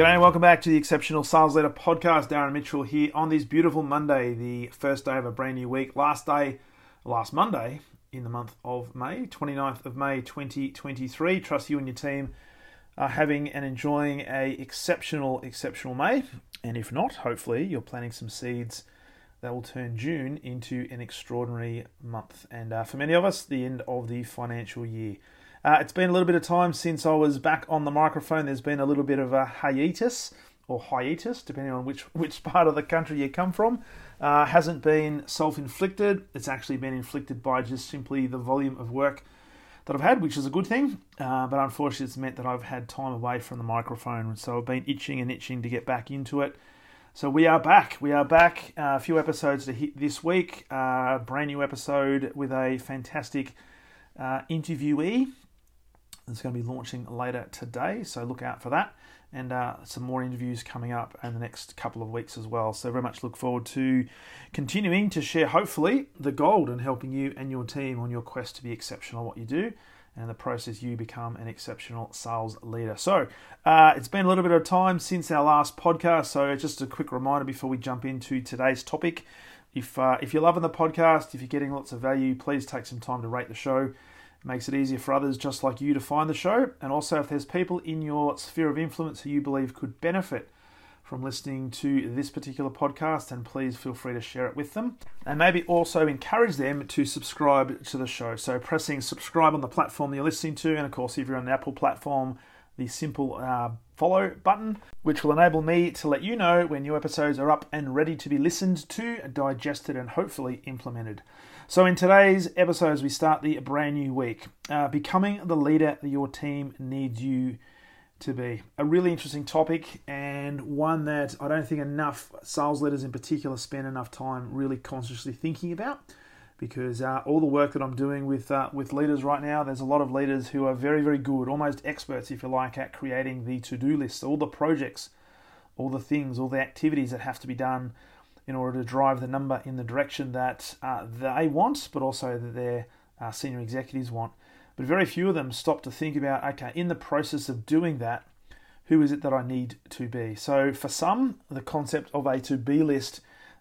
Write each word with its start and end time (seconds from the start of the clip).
G'day 0.00 0.14
and 0.14 0.22
welcome 0.22 0.40
back 0.40 0.62
to 0.62 0.70
the 0.70 0.78
Exceptional 0.78 1.22
Sales 1.22 1.54
Leader 1.54 1.68
Podcast. 1.68 2.30
Darren 2.30 2.52
Mitchell 2.52 2.84
here 2.84 3.10
on 3.12 3.28
this 3.28 3.44
beautiful 3.44 3.82
Monday, 3.82 4.32
the 4.32 4.68
first 4.68 5.04
day 5.04 5.18
of 5.18 5.26
a 5.26 5.30
brand 5.30 5.56
new 5.56 5.68
week. 5.68 5.94
Last 5.94 6.24
day, 6.24 6.58
last 7.04 7.34
Monday 7.34 7.80
in 8.10 8.24
the 8.24 8.30
month 8.30 8.56
of 8.64 8.94
May, 8.94 9.26
29th 9.26 9.84
of 9.84 9.98
May 9.98 10.22
2023. 10.22 11.40
Trust 11.40 11.68
you 11.68 11.76
and 11.76 11.86
your 11.86 11.94
team 11.94 12.32
are 12.96 13.10
having 13.10 13.50
and 13.50 13.62
enjoying 13.62 14.22
a 14.22 14.56
exceptional, 14.58 15.42
exceptional 15.42 15.94
May. 15.94 16.24
And 16.64 16.78
if 16.78 16.90
not, 16.90 17.16
hopefully 17.16 17.64
you're 17.64 17.82
planting 17.82 18.12
some 18.12 18.30
seeds 18.30 18.84
that 19.42 19.52
will 19.52 19.60
turn 19.60 19.98
June 19.98 20.40
into 20.42 20.88
an 20.90 21.02
extraordinary 21.02 21.84
month. 22.02 22.46
And 22.50 22.72
uh, 22.72 22.84
for 22.84 22.96
many 22.96 23.12
of 23.12 23.26
us, 23.26 23.42
the 23.42 23.66
end 23.66 23.82
of 23.86 24.08
the 24.08 24.22
financial 24.22 24.86
year. 24.86 25.18
Uh, 25.62 25.76
it's 25.78 25.92
been 25.92 26.08
a 26.08 26.12
little 26.12 26.26
bit 26.26 26.34
of 26.34 26.40
time 26.40 26.72
since 26.72 27.04
I 27.04 27.12
was 27.12 27.38
back 27.38 27.66
on 27.68 27.84
the 27.84 27.90
microphone. 27.90 28.46
There's 28.46 28.62
been 28.62 28.80
a 28.80 28.86
little 28.86 29.04
bit 29.04 29.18
of 29.18 29.34
a 29.34 29.44
hiatus 29.44 30.32
or 30.68 30.80
hiatus, 30.80 31.42
depending 31.42 31.72
on 31.72 31.84
which 31.84 32.00
which 32.14 32.42
part 32.42 32.66
of 32.66 32.74
the 32.74 32.82
country 32.82 33.20
you 33.20 33.28
come 33.28 33.52
from. 33.52 33.82
Uh, 34.20 34.46
hasn't 34.46 34.82
been 34.82 35.22
self-inflicted. 35.26 36.24
It's 36.34 36.48
actually 36.48 36.78
been 36.78 36.94
inflicted 36.94 37.42
by 37.42 37.60
just 37.60 37.90
simply 37.90 38.26
the 38.26 38.38
volume 38.38 38.78
of 38.78 38.90
work 38.90 39.22
that 39.84 39.94
I've 39.94 40.02
had, 40.02 40.22
which 40.22 40.38
is 40.38 40.46
a 40.46 40.50
good 40.50 40.66
thing. 40.66 41.02
Uh, 41.18 41.46
but 41.46 41.58
unfortunately, 41.58 42.06
it's 42.06 42.16
meant 42.16 42.36
that 42.36 42.46
I've 42.46 42.62
had 42.62 42.88
time 42.88 43.12
away 43.12 43.38
from 43.38 43.58
the 43.58 43.64
microphone, 43.64 44.36
so 44.36 44.58
I've 44.58 44.64
been 44.64 44.84
itching 44.86 45.20
and 45.20 45.30
itching 45.30 45.60
to 45.60 45.68
get 45.68 45.84
back 45.84 46.10
into 46.10 46.40
it. 46.40 46.56
So 47.12 47.28
we 47.28 47.46
are 47.46 47.60
back. 47.60 47.98
We 48.00 48.12
are 48.12 48.24
back. 48.24 48.72
Uh, 48.78 48.96
a 48.96 49.00
few 49.00 49.18
episodes 49.18 49.66
to 49.66 49.74
hit 49.74 49.98
this 49.98 50.24
week. 50.24 50.64
Uh, 50.70 51.18
brand 51.18 51.48
new 51.48 51.62
episode 51.62 52.32
with 52.34 52.50
a 52.50 52.78
fantastic 52.78 53.54
uh, 54.18 54.42
interviewee 54.50 55.32
it's 56.32 56.42
going 56.42 56.54
to 56.54 56.60
be 56.60 56.66
launching 56.66 57.06
later 57.06 57.46
today, 57.50 58.02
so 58.04 58.24
look 58.24 58.42
out 58.42 58.62
for 58.62 58.70
that. 58.70 58.94
And 59.32 59.52
uh, 59.52 59.76
some 59.84 60.02
more 60.02 60.24
interviews 60.24 60.62
coming 60.64 60.90
up 60.90 61.16
in 61.22 61.34
the 61.34 61.38
next 61.38 61.76
couple 61.76 62.02
of 62.02 62.10
weeks 62.10 62.36
as 62.36 62.48
well. 62.48 62.72
So, 62.72 62.90
very 62.90 63.02
much 63.02 63.22
look 63.22 63.36
forward 63.36 63.64
to 63.66 64.06
continuing 64.52 65.08
to 65.10 65.22
share, 65.22 65.46
hopefully, 65.46 66.06
the 66.18 66.32
gold 66.32 66.68
and 66.68 66.80
helping 66.80 67.12
you 67.12 67.32
and 67.36 67.48
your 67.48 67.62
team 67.62 68.00
on 68.00 68.10
your 68.10 68.22
quest 68.22 68.56
to 68.56 68.62
be 68.62 68.72
exceptional 68.72 69.22
at 69.22 69.26
what 69.26 69.38
you 69.38 69.44
do. 69.44 69.72
And 70.16 70.28
the 70.28 70.34
process, 70.34 70.82
you 70.82 70.96
become 70.96 71.36
an 71.36 71.46
exceptional 71.46 72.12
sales 72.12 72.58
leader. 72.60 72.96
So, 72.96 73.28
uh, 73.64 73.94
it's 73.96 74.08
been 74.08 74.26
a 74.26 74.28
little 74.28 74.42
bit 74.42 74.52
of 74.52 74.64
time 74.64 74.98
since 74.98 75.30
our 75.30 75.44
last 75.44 75.76
podcast. 75.76 76.26
So, 76.26 76.54
just 76.56 76.82
a 76.82 76.86
quick 76.86 77.12
reminder 77.12 77.44
before 77.44 77.70
we 77.70 77.78
jump 77.78 78.04
into 78.04 78.40
today's 78.40 78.82
topic. 78.82 79.24
If, 79.72 79.96
uh, 79.96 80.18
if 80.20 80.34
you're 80.34 80.42
loving 80.42 80.62
the 80.62 80.70
podcast, 80.70 81.36
if 81.36 81.40
you're 81.40 81.46
getting 81.46 81.72
lots 81.72 81.92
of 81.92 82.00
value, 82.00 82.34
please 82.34 82.66
take 82.66 82.86
some 82.86 82.98
time 82.98 83.22
to 83.22 83.28
rate 83.28 83.46
the 83.46 83.54
show 83.54 83.94
makes 84.44 84.68
it 84.68 84.74
easier 84.74 84.98
for 84.98 85.14
others 85.14 85.36
just 85.36 85.62
like 85.62 85.80
you 85.80 85.94
to 85.94 86.00
find 86.00 86.28
the 86.30 86.34
show. 86.34 86.70
And 86.80 86.92
also, 86.92 87.20
if 87.20 87.28
there's 87.28 87.44
people 87.44 87.78
in 87.80 88.02
your 88.02 88.38
sphere 88.38 88.70
of 88.70 88.78
influence 88.78 89.20
who 89.20 89.30
you 89.30 89.40
believe 89.40 89.74
could 89.74 90.00
benefit 90.00 90.48
from 91.02 91.22
listening 91.22 91.70
to 91.72 92.14
this 92.14 92.30
particular 92.30 92.70
podcast, 92.70 93.28
then 93.28 93.42
please 93.42 93.76
feel 93.76 93.94
free 93.94 94.14
to 94.14 94.20
share 94.20 94.46
it 94.46 94.56
with 94.56 94.74
them. 94.74 94.96
And 95.26 95.38
maybe 95.38 95.64
also 95.64 96.06
encourage 96.06 96.56
them 96.56 96.86
to 96.86 97.04
subscribe 97.04 97.84
to 97.86 97.96
the 97.96 98.06
show. 98.06 98.36
So, 98.36 98.58
pressing 98.58 99.00
subscribe 99.00 99.54
on 99.54 99.60
the 99.60 99.68
platform 99.68 100.14
you're 100.14 100.24
listening 100.24 100.54
to, 100.56 100.76
and 100.76 100.86
of 100.86 100.92
course, 100.92 101.18
if 101.18 101.28
you're 101.28 101.36
on 101.36 101.46
the 101.46 101.52
Apple 101.52 101.72
platform, 101.72 102.38
the 102.76 102.86
simple 102.86 103.34
uh, 103.34 103.70
follow 103.96 104.30
button, 104.42 104.78
which 105.02 105.22
will 105.22 105.32
enable 105.32 105.60
me 105.60 105.90
to 105.90 106.08
let 106.08 106.22
you 106.22 106.34
know 106.34 106.66
when 106.66 106.82
new 106.82 106.96
episodes 106.96 107.38
are 107.38 107.50
up 107.50 107.66
and 107.72 107.94
ready 107.94 108.16
to 108.16 108.28
be 108.28 108.38
listened 108.38 108.88
to, 108.88 109.18
digested, 109.28 109.96
and 109.96 110.10
hopefully 110.10 110.62
implemented. 110.64 111.22
So, 111.70 111.86
in 111.86 111.94
today's 111.94 112.50
episodes, 112.56 113.00
we 113.00 113.08
start 113.08 113.42
the 113.42 113.56
brand 113.60 113.94
new 113.94 114.12
week 114.12 114.48
uh, 114.68 114.88
becoming 114.88 115.40
the 115.44 115.54
leader 115.54 115.96
that 116.02 116.08
your 116.08 116.26
team 116.26 116.74
needs 116.80 117.22
you 117.22 117.58
to 118.18 118.34
be. 118.34 118.62
A 118.76 118.84
really 118.84 119.12
interesting 119.12 119.44
topic, 119.44 120.02
and 120.08 120.62
one 120.62 121.04
that 121.04 121.36
I 121.38 121.46
don't 121.46 121.64
think 121.64 121.80
enough 121.80 122.32
sales 122.42 122.82
leaders 122.82 123.04
in 123.04 123.12
particular 123.12 123.56
spend 123.56 123.86
enough 123.86 124.10
time 124.10 124.52
really 124.52 124.78
consciously 124.78 125.32
thinking 125.32 125.70
about. 125.70 126.00
Because 126.58 127.00
uh, 127.00 127.22
all 127.24 127.38
the 127.38 127.46
work 127.46 127.72
that 127.74 127.82
I'm 127.82 127.94
doing 127.94 128.26
with 128.26 128.50
uh, 128.50 128.70
with 128.72 128.92
leaders 128.92 129.22
right 129.22 129.40
now, 129.40 129.62
there's 129.62 129.78
a 129.78 129.84
lot 129.84 130.00
of 130.00 130.10
leaders 130.10 130.48
who 130.48 130.64
are 130.64 130.74
very, 130.74 131.02
very 131.02 131.18
good, 131.18 131.48
almost 131.48 131.82
experts, 131.84 132.32
if 132.32 132.42
you 132.42 132.48
like, 132.48 132.78
at 132.78 132.92
creating 132.92 133.44
the 133.44 133.60
to-do 133.60 133.96
list, 133.96 134.24
all 134.24 134.36
the 134.36 134.48
projects, 134.48 135.10
all 135.76 135.88
the 135.88 136.00
things, 136.00 136.36
all 136.36 136.48
the 136.48 136.58
activities 136.58 137.12
that 137.12 137.20
have 137.20 137.38
to 137.38 137.46
be 137.46 137.54
done 137.54 137.92
in 138.50 138.56
order 138.56 138.80
to 138.80 138.84
drive 138.84 139.20
the 139.20 139.28
number 139.28 139.62
in 139.64 139.76
the 139.76 139.84
direction 139.84 140.32
that 140.32 140.74
uh, 140.82 141.06
they 141.08 141.46
want, 141.46 141.88
but 141.92 142.02
also 142.02 142.36
that 142.36 142.54
their 142.54 142.88
uh, 143.20 143.30
senior 143.30 143.60
executives 143.60 144.10
want. 144.10 144.32
But 144.76 144.86
very 144.86 145.06
few 145.06 145.28
of 145.28 145.36
them 145.36 145.52
stop 145.52 145.82
to 145.82 145.90
think 145.92 146.16
about 146.16 146.44
okay, 146.54 146.72
in 146.74 146.88
the 146.88 146.96
process 146.96 147.48
of 147.48 147.64
doing 147.64 147.98
that, 147.98 148.26
who 148.86 149.00
is 149.02 149.12
it 149.12 149.22
that 149.22 149.32
I 149.32 149.46
need 149.46 149.76
to 149.90 150.08
be? 150.08 150.34
So 150.34 150.72
for 150.72 150.88
some, 150.88 151.38
the 151.48 151.60
concept 151.60 152.10
of 152.12 152.26
a 152.26 152.40
to 152.40 152.56
be 152.56 152.82
list 152.82 153.20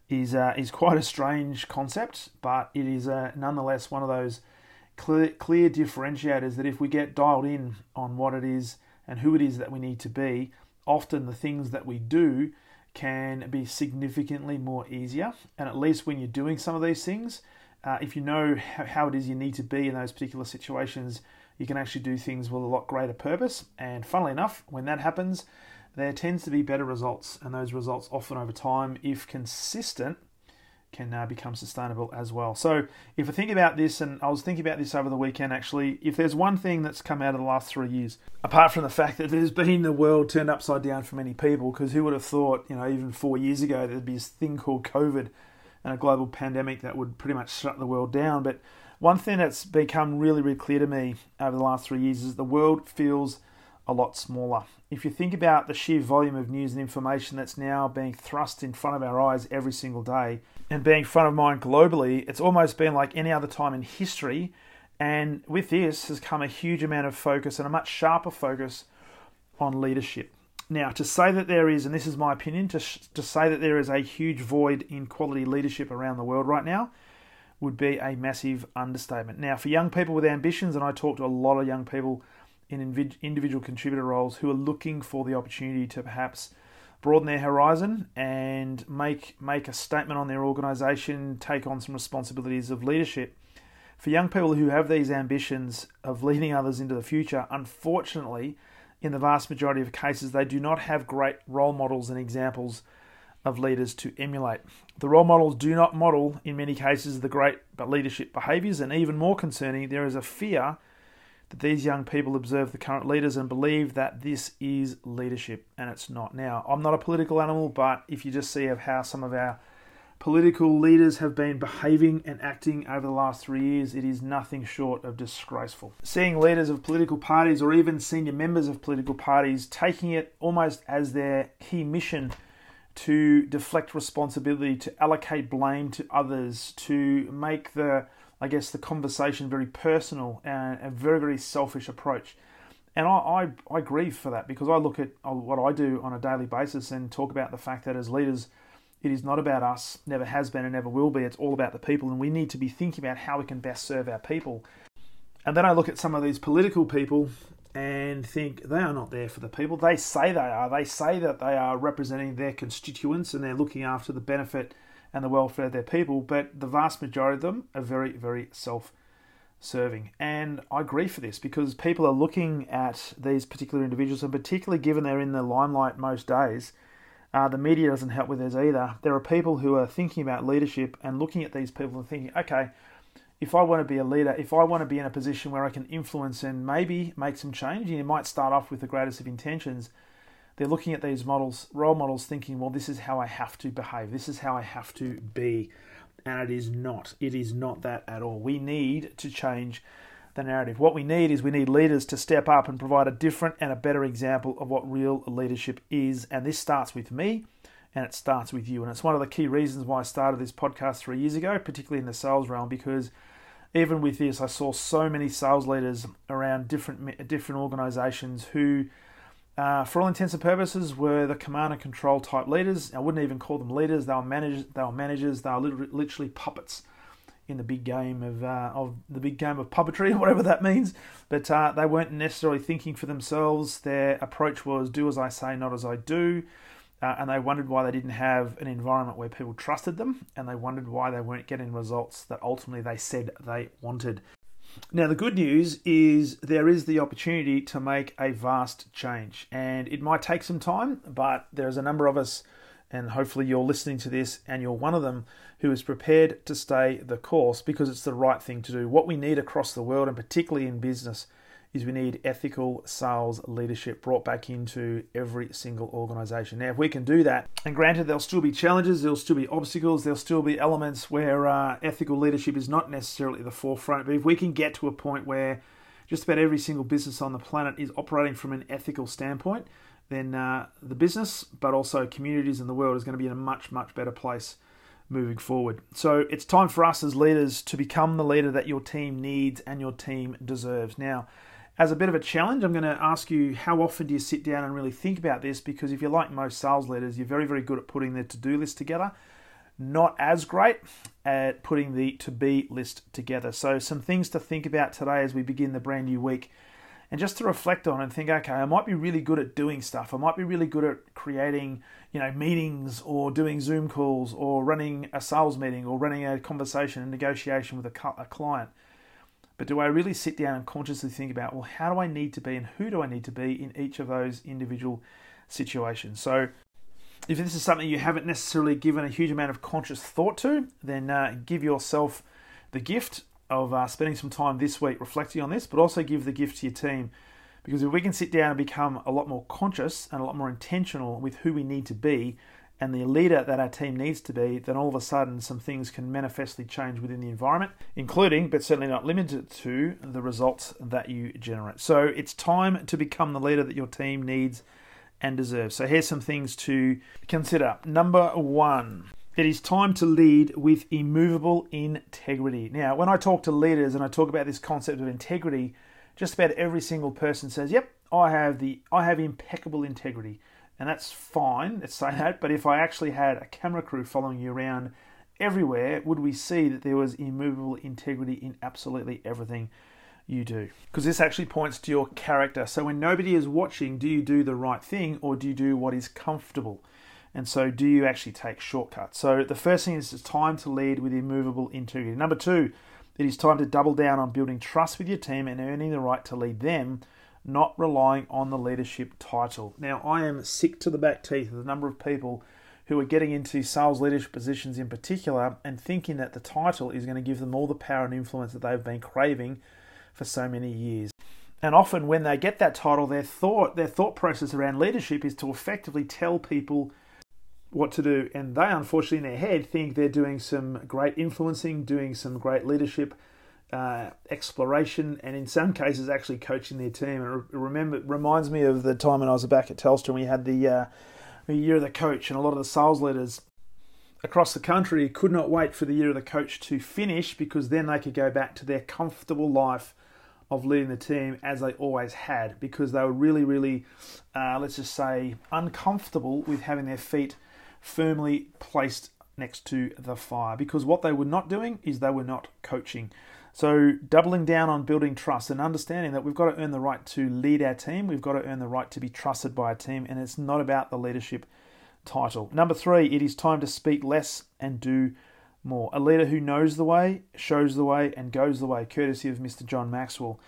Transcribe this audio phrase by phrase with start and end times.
[0.09, 4.41] is uh, is quite a strange concept, but it is uh, nonetheless one of those
[4.97, 8.77] clear, clear differentiators that if we get dialed in on what it is
[9.07, 10.51] and who it is that we need to be,
[10.87, 12.51] often the things that we do
[12.93, 15.33] can be significantly more easier.
[15.57, 17.41] And at least when you're doing some of these things,
[17.83, 21.21] uh, if you know how it is you need to be in those particular situations,
[21.57, 23.65] you can actually do things with a lot greater purpose.
[23.77, 25.45] And funnily enough, when that happens,
[25.95, 30.17] there tends to be better results, and those results often over time, if consistent,
[30.91, 32.55] can uh, become sustainable as well.
[32.55, 35.53] So, if I think about this, and I was thinking about this over the weekend
[35.53, 38.83] actually, if there's one thing that's come out of the last three years, apart from
[38.83, 42.03] the fact that there's been the world turned upside down for many people, because who
[42.03, 45.29] would have thought, you know, even four years ago, there'd be this thing called COVID
[45.83, 48.43] and a global pandemic that would pretty much shut the world down.
[48.43, 48.59] But
[48.99, 52.35] one thing that's become really, really clear to me over the last three years is
[52.35, 53.39] the world feels
[53.89, 54.65] a lot smaller.
[54.91, 58.63] If you think about the sheer volume of news and information that's now being thrust
[58.63, 62.39] in front of our eyes every single day and being front of mind globally, it's
[62.39, 64.53] almost been like any other time in history.
[64.99, 68.85] And with this has come a huge amount of focus and a much sharper focus
[69.59, 70.31] on leadership.
[70.69, 73.61] Now, to say that there is, and this is my opinion, to, to say that
[73.61, 76.91] there is a huge void in quality leadership around the world right now
[77.59, 79.39] would be a massive understatement.
[79.39, 82.21] Now, for young people with ambitions, and I talk to a lot of young people
[82.69, 86.53] in individual contributor roles who are looking for the opportunity to perhaps
[87.01, 92.69] broaden their horizon and make make a statement on their organization, take on some responsibilities
[92.69, 93.35] of leadership.
[93.97, 98.57] For young people who have these ambitions of leading others into the future, unfortunately,
[99.01, 102.83] in the vast majority of cases, they do not have great role models and examples
[103.45, 104.59] of leaders to emulate.
[104.97, 108.91] The role models do not model, in many cases, the great but leadership behaviors, and
[108.93, 110.77] even more concerning, there is a fear
[111.49, 115.89] that these young people observe the current leaders and believe that this is leadership, and
[115.89, 116.35] it's not.
[116.35, 119.33] Now, I'm not a political animal, but if you just see of how some of
[119.33, 119.59] our
[120.19, 124.65] political leaders have been behaving and acting over the last three years, it is nothing
[124.65, 125.93] short of disgraceful.
[126.03, 130.83] Seeing leaders of political parties or even senior members of political parties taking it almost
[130.87, 132.31] as their key mission
[132.95, 138.05] to deflect responsibility, to allocate blame to others, to make the,
[138.41, 142.35] I guess, the conversation very personal and a very, very selfish approach.
[142.95, 146.01] And I, I, I grieve for that because I look at uh, what I do
[146.03, 148.47] on a daily basis and talk about the fact that as leaders,
[149.01, 151.23] it is not about us, never has been and never will be.
[151.23, 153.59] It's all about the people, and we need to be thinking about how we can
[153.59, 154.65] best serve our people.
[155.45, 157.29] And then I look at some of these political people
[157.73, 159.77] and think they are not there for the people.
[159.77, 160.69] They say they are.
[160.69, 164.73] They say that they are representing their constituents and they're looking after the benefit
[165.13, 168.49] and the welfare of their people, but the vast majority of them are very, very
[168.51, 168.91] self
[169.59, 170.11] serving.
[170.19, 174.81] And I agree for this because people are looking at these particular individuals, and particularly
[174.81, 176.73] given they're in the limelight most days
[177.33, 178.95] uh, the media doesn't help with this either.
[179.01, 182.31] There are people who are thinking about leadership and looking at these people and thinking,
[182.35, 182.69] okay,
[183.39, 185.51] if I want to be a leader, if I want to be in a position
[185.51, 188.87] where I can influence and maybe make some change, you might start off with the
[188.87, 189.91] greatest of intentions.
[190.59, 193.69] They're looking at these models, role models, thinking, well, this is how I have to
[193.69, 194.11] behave.
[194.11, 195.69] This is how I have to be.
[196.25, 197.13] And it is not.
[197.21, 198.41] It is not that at all.
[198.41, 199.81] We need to change
[200.35, 200.77] the narrative.
[200.77, 203.71] What we need is we need leaders to step up and provide a different and
[203.71, 206.27] a better example of what real leadership is.
[206.29, 207.45] And this starts with me
[207.95, 208.83] and it starts with you.
[208.83, 211.57] And it's one of the key reasons why I started this podcast three years ago,
[211.57, 213.11] particularly in the sales realm, because
[213.73, 218.87] even with this, I saw so many sales leaders around different different organizations who,
[219.59, 222.93] uh, for all intents and purposes, were the command and control type leaders.
[222.93, 224.65] I wouldn't even call them leaders; they were managers.
[224.73, 225.41] They were managers.
[225.41, 226.83] They were literally puppets
[227.49, 230.93] in the big game of uh, of the big game of puppetry, whatever that means.
[231.27, 233.81] But uh, they weren't necessarily thinking for themselves.
[233.81, 236.43] Their approach was do as I say, not as I do.
[237.01, 240.47] Uh, and they wondered why they didn't have an environment where people trusted them, and
[240.47, 244.21] they wondered why they weren't getting results that ultimately they said they wanted.
[244.91, 249.87] Now, the good news is there is the opportunity to make a vast change, and
[249.87, 252.43] it might take some time, but there's a number of us
[252.91, 255.25] and hopefully you're listening to this and you're one of them
[255.59, 258.87] who is prepared to stay the course because it's the right thing to do.
[258.87, 261.27] What we need across the world, and particularly in business,
[261.73, 266.59] is we need ethical sales leadership brought back into every single organization.
[266.59, 269.47] Now, if we can do that, and granted, there'll still be challenges, there'll still be
[269.47, 274.15] obstacles, there'll still be elements where uh, ethical leadership is not necessarily the forefront, but
[274.15, 275.61] if we can get to a point where
[276.07, 279.67] just about every single business on the planet is operating from an ethical standpoint,
[280.09, 283.31] then uh, the business, but also communities in the world, is going to be in
[283.31, 284.55] a much, much better place
[285.07, 285.81] moving forward.
[285.93, 289.61] So it's time for us as leaders to become the leader that your team needs
[289.61, 290.97] and your team deserves.
[290.97, 291.27] Now,
[291.79, 294.19] as a bit of a challenge, I'm going to ask you how often do you
[294.19, 295.61] sit down and really think about this?
[295.61, 298.37] Because if you're like most sales leaders, you're very, very good at putting their to
[298.37, 299.13] do list together,
[299.79, 300.81] not as great
[301.23, 303.53] at putting the to be list together.
[303.53, 306.51] So, some things to think about today as we begin the brand new week
[307.11, 309.81] and just to reflect on and think, okay, I might be really good at doing
[309.81, 310.13] stuff.
[310.13, 311.81] I might be really good at creating,
[312.11, 316.39] you know, meetings or doing Zoom calls or running a sales meeting or running a
[316.39, 318.69] conversation and negotiation with a client.
[319.59, 322.31] But do I really sit down and consciously think about, well, how do I need
[322.35, 325.03] to be and who do I need to be in each of those individual
[325.49, 326.21] situations?
[326.21, 326.47] So,
[327.27, 330.69] if this is something you haven't necessarily given a huge amount of conscious thought to,
[330.81, 332.23] then uh, give yourself
[332.71, 336.23] the gift of uh, spending some time this week reflecting on this, but also give
[336.23, 337.11] the gift to your team.
[337.63, 340.37] Because if we can sit down and become a lot more conscious and a lot
[340.37, 342.37] more intentional with who we need to be
[342.81, 345.59] and the leader that our team needs to be, then all of a sudden some
[345.59, 350.73] things can manifestly change within the environment, including, but certainly not limited to, the results
[350.79, 351.79] that you generate.
[351.79, 354.63] So it's time to become the leader that your team needs
[355.21, 355.75] and deserves.
[355.75, 357.77] So here's some things to consider.
[357.83, 362.69] Number one, it is time to lead with immovable integrity.
[362.71, 365.75] Now, when I talk to leaders and I talk about this concept of integrity,
[366.15, 370.39] just about every single person says, "Yep, I have the I have impeccable integrity."
[370.79, 374.39] And that's fine, let's say that, but if I actually had a camera crew following
[374.39, 374.91] you around
[375.39, 379.69] everywhere, would we see that there was immovable integrity in absolutely everything
[380.25, 380.69] you do?
[380.85, 382.65] Because this actually points to your character.
[382.65, 385.75] So when nobody is watching, do you do the right thing or do you do
[385.75, 386.81] what is comfortable?
[387.33, 389.19] And so, do you actually take shortcuts?
[389.19, 392.15] So, the first thing is it's time to lead with immovable integrity.
[392.15, 392.71] Number two,
[393.19, 395.99] it is time to double down on building trust with your team and earning the
[395.99, 397.01] right to lead them,
[397.45, 399.75] not relying on the leadership title.
[399.77, 402.43] Now, I am sick to the back teeth of the number of people
[402.87, 407.05] who are getting into sales leadership positions in particular and thinking that the title is
[407.05, 409.61] going to give them all the power and influence that they've been craving
[410.13, 411.11] for so many years.
[411.61, 415.35] And often when they get that title, their thought their thought process around leadership is
[415.35, 416.91] to effectively tell people
[417.69, 421.83] what to do, and they unfortunately in their head think they're doing some great influencing,
[421.83, 423.13] doing some great leadership.
[423.71, 427.21] Uh, exploration and in some cases actually coaching their team.
[427.21, 430.15] And remember, it reminds me of the time when I was back at Telstra and
[430.15, 430.85] we had the, uh,
[431.53, 433.41] year of the coach, and a lot of the sales leaders
[434.23, 437.69] across the country could not wait for the year of the coach to finish because
[437.69, 439.93] then they could go back to their comfortable life
[440.51, 443.85] of leading the team as they always had because they were really, really,
[444.35, 447.35] uh, let's just say, uncomfortable with having their feet
[447.79, 452.23] firmly placed next to the fire because what they were not doing is they were
[452.23, 453.11] not coaching.
[453.53, 457.05] So, doubling down on building trust and understanding that we've got to earn the right
[457.07, 459.75] to lead our team, we've got to earn the right to be trusted by a
[459.75, 461.45] team, and it's not about the leadership
[462.05, 462.49] title.
[462.53, 465.13] Number three, it is time to speak less and do
[465.63, 465.89] more.
[465.93, 469.39] A leader who knows the way, shows the way, and goes the way, courtesy of
[469.39, 469.65] Mr.
[469.65, 470.39] John Maxwell.